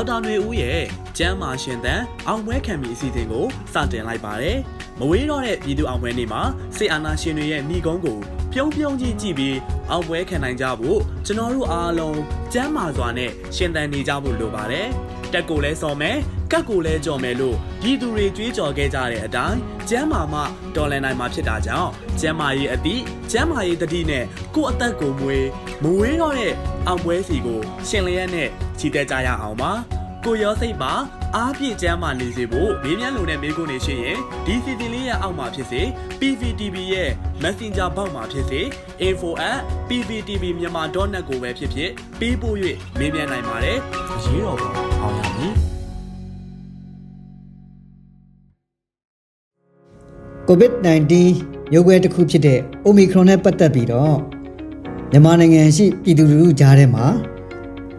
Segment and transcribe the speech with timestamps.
[0.00, 0.80] ဒေါက်တာຫນွေဦးရဲ့
[1.18, 4.58] ကျမ်းမာရှင်သန်အောင်ပွဲခံမီအစီအစဉ်ကိုစတင်လိုက်ပါတယ်။
[4.98, 6.42] မဝေးတော့တဲ့ပြည်သူအောင်ပွဲနေ့မှာ
[6.76, 8.18] စေအာနာရှင်တွေရဲ့ဏီကုန်းကို
[8.52, 9.56] ပြုံးပြုံးကြီးကြည့်ပြီး
[9.90, 12.18] အောင်ပွဲခံနိုင်ကြဖို့ကျွန်တော်တို့အားလုံး
[12.52, 14.86] ကျမ်းမာစွာနဲ့ရှင်သန်နေကြဖို့လိုပါတယ်။
[15.32, 16.16] တက်ကိုလဲစော်မယ်
[16.52, 19.58] ကတ်ကိုလဲကြော်မယ်လို့ပြည်သူတွေကြွေးကြော်ခဲ့ကြတဲ့အတိုင်း
[19.90, 20.40] ကျမ်းမာမှ
[20.76, 21.90] တော်လန်နိုင်မှာဖြစ်တာကြောင့်
[22.20, 25.46] ကျမ်းမာရေးအသည့်ကျမ်းမာရေးတတိနဲ့ကိုယ့်အသက်ကိုမွေး
[25.82, 26.54] မဝေးတော့တဲ့
[26.86, 29.72] အောင်ပွဲစီကိုရှင်လျက်နဲ့ ချီတက်ကြရအောင်ပါ
[30.24, 30.92] ကိုရောစိတ်ပါ
[31.36, 35.82] အားပြည့်ကျမ်းမာနေစေဖို့မေးမြန်းလိုတဲ့မေးခွန်းတွေရှိရင်ဒီစီတီလေးရဲ့အောက်မှာဖြစ်စေ
[36.20, 37.10] PVTV ရဲ့
[37.42, 38.60] Messenger ဘောက်မှာဖြစ်စေ
[39.08, 41.90] info@pvtvmyanmar.net ကိုပဲဖြစ်ဖြစ်
[42.20, 42.56] ပေးပို့၍
[42.98, 43.78] မေးမြန်းနိုင်ပါတယ်
[44.16, 45.54] အရေးတော်ပုံအောင်ရမည်
[50.48, 51.12] COVID-19
[51.74, 54.16] ရုပ်ွယ်တစ်ခုဖြစ်တဲ့ Omicron နဲ့ပတ်သက်ပြီးတော့
[55.10, 57.06] မြန်မာနိုင်ငံရှိပြည်သူလူထုကြားထဲမှာ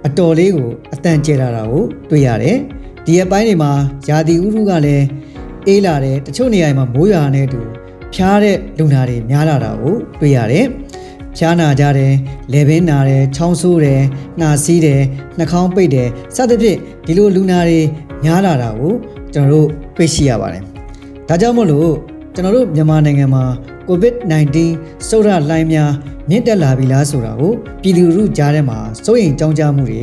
[0.08, 2.58] အတော်လေးကိုအတန်ကျဲလာတာကိုတွေ့ရတယ်။
[3.06, 3.72] ဒီအပိုင်းတွေမှာ
[4.10, 5.06] ယာတီဥထုကလည်း
[5.68, 7.60] အေးလာတယ်တချို့နေရာတွေမှာမိုးရွာနေတူ
[8.14, 10.66] ဖျားတဲ့လူနာတွေများလာတာကိုတွေ့ရတယ်။
[11.38, 12.12] ဖျားနာကြတယ်၊
[12.54, 14.02] လေပင်နာတယ်၊ချောင်းဆိုးတယ်၊
[14.40, 15.02] နှာစီးတယ်၊
[15.38, 17.80] နှာခေါင်းပိတ်တယ်စသဖြင့်ဒီလိုလူနာတွေ
[18.24, 18.94] များလာတာကို
[19.34, 20.64] ကျွန်တော်တို့တွေ့ရှိရပါတယ်။
[21.28, 21.92] ဒါကြောင့်မို့လို့
[22.36, 23.44] ကျွန်တော်တို့မြန်မာနိုင်ငံမှာ
[23.92, 24.58] COVID-19
[25.08, 25.92] စုရလှိုင်းများ
[26.30, 30.02] မြင့်တက်လာပြီလားဆိုတာကိုပြည်သူလူထုကြားထဲမှာစိုးရိမ်ကြောင်းကြမှုတွေ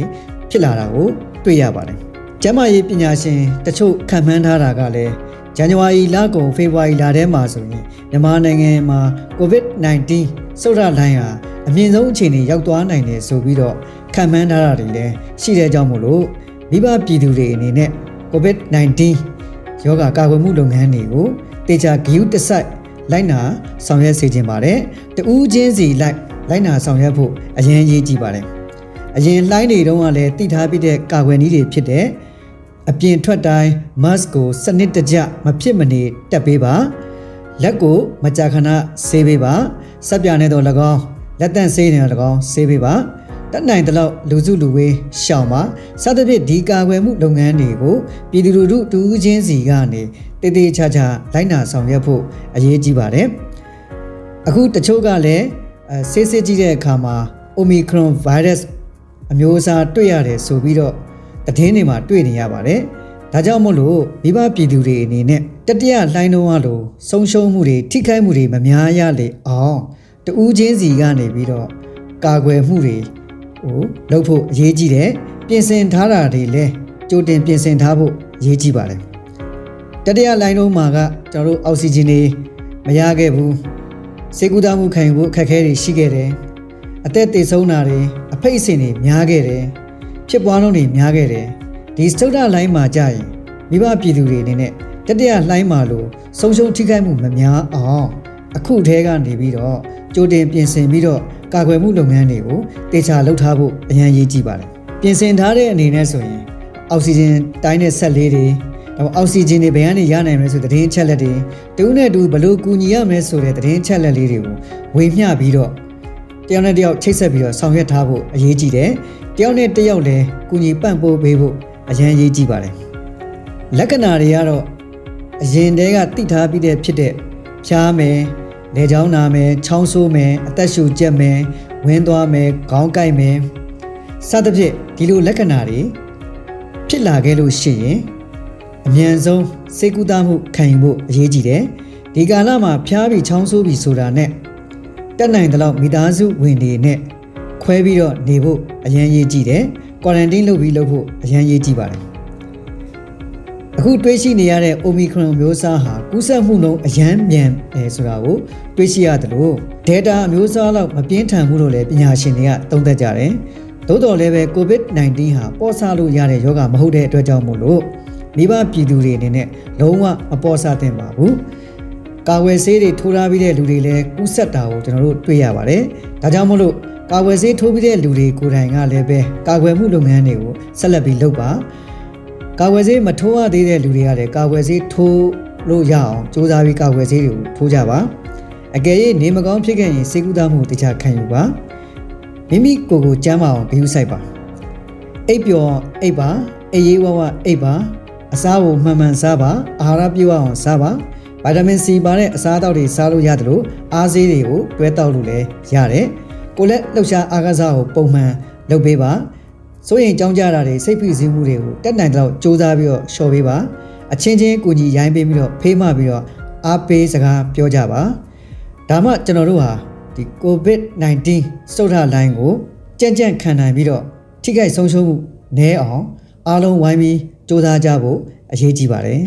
[0.50, 1.08] ဖြစ်လာတာကို
[1.44, 1.98] တွေ့ရပါတယ်။
[2.42, 5.12] ကျန်းမာရေးပညာရှင်တချို့ခံမှန်းထားတာကလည်း
[5.56, 9.00] ဇန်နဝါရီလကုန်ဖေဖော်ဝါရီလထဲမှာဆိုရင်မြန်မာနိုင်ငံမှာ
[9.39, 10.11] COVID-19
[10.61, 11.28] စုရလှိုင်းဟာ
[11.69, 13.77] အမြင့်ဆုံးအခြေအနေရောက်သွားနိုင်တယ်ဆိုပြီးတော့
[14.14, 16.25] ခံမှန်းထားတာတွေလည်းရှိတဲ့ကြောင့်မို့လို့
[16.70, 17.91] မိဘပြည်သူတွေအနေနဲ့
[18.33, 19.00] COVID-19
[19.84, 21.27] ယောဂကာကွယ်မှုလုပ်ငန်းတွေကို
[21.69, 22.69] တေချာဂယုတစိုက်
[23.12, 23.41] လိုက်နာ
[23.87, 24.78] ဆောင်ရွက်စေခြင်းပါတယ်။
[25.17, 26.17] တဦးချင်းစီလိုက်
[26.51, 28.45] လိုက်နာဆောင်ရွက်ဖို့အရင်ရေးကြည့်ပါတယ်။
[29.17, 32.05] အရင်လှိုင်းတွေတုန်းကလည်းတိထားပြီးတဲ့ကာကွယ်နည်းတွေဖြစ်တဲ့
[32.91, 33.70] အပြင်ထွက်တိုင်း
[34.03, 36.75] mask ကိုစနစ်တကျမဖြစ်မနေတက်ပေးပါ။
[37.62, 38.69] လက်ကိုမကြာခဏ
[39.09, 39.55] ဆေးပေးပါ။
[40.09, 41.00] စပ်ပြာနဲ့တော့၎င်း
[41.41, 42.94] လက်တန့်ဆေးနဲ့တော့၎င်းဆေးပေးပါ။
[43.53, 45.62] တက်နိုင်တဲ့လောက်လူစုလူဝေးရှောင်ပါ
[46.03, 47.97] စသဖြင့်ဒီကာကွယ်မှုလုပ်ငန်းတွေကို
[48.31, 50.03] ပြည်သူလူထုတူးချင်းစီကနေ
[50.41, 52.22] တည်တည်ချာချာလိုက်နာဆောင်ရွက်ဖို့
[52.56, 53.26] အရေးကြီးပါတယ်
[54.47, 55.44] အခုတချို့ကလည်း
[55.91, 57.16] အဲဆေးစစ်ကြည့်တဲ့အခါမှာ
[57.58, 58.60] Omicron virus
[59.32, 60.94] အမျိုးအစားတွေ့ရတယ်ဆိုပြီးတော့
[61.47, 62.81] သတင်းတွေမှာတွေ့နေရပါတယ်
[63.32, 69.78] ဒါကြောင့်မို့လို့မိဘပြည်သူတွေအနေနဲ့တတိယလှိုင်းလုံးအလိုဆုံးရှုံးမှုတွေထိခိုက်မှုတွေမများရလေအောင်
[70.25, 71.66] တူးချင်းစီကနေပြီးတော့
[72.25, 72.98] ကာကွယ်မှုတွေ
[73.62, 73.80] ဟို
[74.10, 75.10] လုပ်ဖို့အရေးကြီးတယ်
[75.48, 76.72] ပြင်ဆင်ထားတာတွေလည်း
[77.10, 79.00] ကြိုတင်ပြင်ဆင်ထားဖို့အရေးကြီးပါတယ်
[80.04, 80.98] တတိယလိုင်းလုံးမှာက
[81.32, 82.20] ကျွန်တော်တို့အောက်ဆီဂျင်တွေ
[82.86, 83.54] မရခဲ့ဘူး
[84.36, 86.30] စေကူတာမှုခံယူဖို့အခက်အခဲတွေရှိခဲ့တယ်
[87.06, 88.00] အသက်သေဆုံးတာတွေ
[88.34, 89.64] အဖိတ်အစင်တွေများခဲ့တယ်
[90.28, 91.46] ဖြစ်ပွားလုံးတွေများခဲ့တယ်
[91.96, 93.26] ဒီစတုဒ္ဒလိုင်းမှာကြာရင်
[93.70, 94.72] မိဘပြည်သူတွေအနေနဲ့
[95.06, 96.06] တတိယလှိုင်းမှာလို့
[96.38, 98.06] ဆုံးရှုံးထိခိုက်မှုမများအောင်
[98.56, 99.78] အခုထဲကနေပြီးတော့
[100.14, 101.20] ကြိုတင်ပြင်ဆင်ပြီးတော့
[101.54, 102.59] ကာကွယ်မှုလုပ်ငန်းတွေကို
[102.92, 104.69] တေချာလှုပ်ထားဖို့အရန်ရေးကြည့်ပါတယ်
[105.00, 106.41] ပြင်ဆင်ထားတဲ့အနေနဲ့ဆိုရင်
[106.91, 108.47] အောက်ဆီဂျင်တိုင်းတဲ့ဆက်လေးတွေ
[108.97, 111.32] ဒါအောက်ဆီဂျင်တွေဘယ်ကနေရနိုင်မလဲဆိုတဲ့သတင်းချက်လက်တွေ
[111.76, 114.54] တူးနဲ့တူဘလို့ကူညီရမလဲဆိုတဲ့သတင်းချက်လက်လေးတွေကို
[114.97, 115.70] ဝေမျှပြီးတော့
[116.48, 118.91] တယောက်နဲ့တယောက်ချိတ်ဆက်ပြီးတော့ဆောင်ရွက်ထားဖို့အရေးကြီးတယ်
[119.37, 121.54] တယောက်နဲ့တယောက်လည်းကူညီပံ့ပိုးပေးဖို့
[121.91, 122.75] အရန်ရေးကြည့်ပါတယ်
[123.78, 124.64] လက္ခဏာတွေကတော့
[125.42, 127.12] အရင်တည်းကတိထားပြီးတဲ့ဖြစ်တဲ့
[127.66, 128.19] ဖျားမယ်
[128.77, 131.39] လေချောင်းနာမယ်ချောင်းဆိုးမယ်အသက်ရှူကျက်မယ်
[131.87, 133.37] ဝင်းသွားမယ်ခေါင်းကိုက်မယ်
[134.29, 135.81] စသဖြင့်ဒီလိုလက္ခဏာတွေ
[136.89, 137.99] ဖြစ်လာခဲ့လို့ရှိရင်
[138.87, 139.45] အမြန်ဆုံး
[139.79, 141.62] စိတ်ကူးသားမှုခံယူဖို့အရေးကြီးတယ်
[142.15, 144.31] ဒီကာလမှာဖျားပြီးချောင်းဆိုးပြီးဆိုတာနဲ့
[145.19, 146.99] တက်နိုင်တဲ့လောက်မိသားစုဝင်တွေနဲ့
[147.62, 149.65] ခွဲပြီးတော့နေဖို့အရန်ရေးကြည့်တယ်
[150.05, 152.18] ကွာရန်တင်းလုပ်ပြီးလုပ်ဖို့အရန်ရေးကြည့်ပါတယ်
[153.81, 158.37] အခုတွေးရှိနေရတဲ့ Omicron မျိုးအစားဟာကူးစက်မှုနှုန်းအရန်မြန်တယ်ဆိုတာကို
[158.77, 159.55] တွေးရှိရတယ်လို့
[159.89, 163.33] data အမျိုးအစားလောက်မပြင်းထန်ဘူးလို့လည်းပညာရှင်တွေကသုံးသပ်ကြတယ်။
[163.88, 167.81] သို့တော်လည်းပဲ COVID-19 ဟာပေါ်ဆလို့ရတဲ့ယောဂမဟုတ်တဲ့အတွက်ကြောင့်မို့လို့
[168.37, 169.47] မိဘပြည်သူတွေအနေနဲ့
[169.81, 171.32] လုံးဝမပေါ်ဆသင့်ပါဘူး။
[172.29, 175.82] ကာဝယ်ဆေးတွေထိုးထားပြီးတဲ့လူတွေလည်းကူးစက်တာကိုကျွန်တော်တို့တွေ့ရပါတယ်။
[176.23, 176.75] ဒါကြောင့်မို့လို့
[177.12, 179.19] ကာဝယ်ဆေးထိုးပြီးတဲ့လူတွေကိုယ်တိုင်ကလည်းပဲ
[179.49, 181.50] ကာကွယ်မှုလုပ်ငန်းတွေကိုဆက်လက်ပြီးလုပ်ပါ။
[182.60, 185.28] ကာဝယ်ဆေးမထိုးရသေးတဲ့လူတွေကလည်းကာဝယ်ဆေးထိုး
[185.69, 187.99] လို့ရအောင်စူးစမ်းပြီးကာဝယ်ဆေးတွေကိုထိုးကြပါ
[188.76, 191.43] အကယ်၍နေမကောင်းဖြစ်ခဲ့ရင်စေကူသားမှုတခြားခံယူပါ
[192.50, 194.19] မိမိကိုယ်ကိုကျမ်းမာအောင်ဂရုစိုက်ပါ
[195.28, 195.72] အိပ်ပျော်
[196.02, 196.28] အိပ်ပါ
[196.72, 197.75] အေးရေးဝဝအိပ်ပါ
[198.34, 199.50] အစားကိုမှန်မှန်စားပါ
[199.81, 200.90] အာဟာရပြည့်ဝအောင်စားပါ
[201.44, 203.62] ဗီတာမင်စီပါတဲ့အစားအသောက်တွေစားလို့ရတယ်လို့
[203.94, 206.06] အားဆေးတွေကိုတွဲတောက်လို့လည်းရတယ်
[206.56, 208.32] ကိုလက်လှုပ်ရှားအားကစားကိုပုံမှန်
[208.70, 209.12] လုပ်ပေးပါ
[209.88, 213.56] စိုးရင်ကြောင်းကြတာတွေစိတ်ဖိစီးမှုတွေကိုတက်နိုင်တော့စူးစမ်းပြီးတော့ရှော်ပေးပါ
[214.12, 216.25] အချင်းချင်းကိုကြီးရိုင်းပေးပြီးတော့ဖေးမပြီးတော့
[216.67, 218.02] အားပေးစကားပြောကြပါ
[218.88, 219.70] ဒါမှကျွန်တော်တို့ဟာ
[220.17, 221.29] ဒီ COVID-19
[221.75, 222.52] စုတ်ထလိုင်းကို
[223.00, 224.02] ကြံ့ကြံ့ခံနိုင်ပြီးတော့
[224.43, 225.17] ထိခိုက်ဆုံးရှုံးမှု
[225.58, 226.02] နည်းအောင်
[226.49, 227.19] အားလုံးဝိုင်းပြီး
[227.49, 228.19] စူးစမ်းကြဖို့
[228.52, 229.20] အရေးကြီးပါတယ်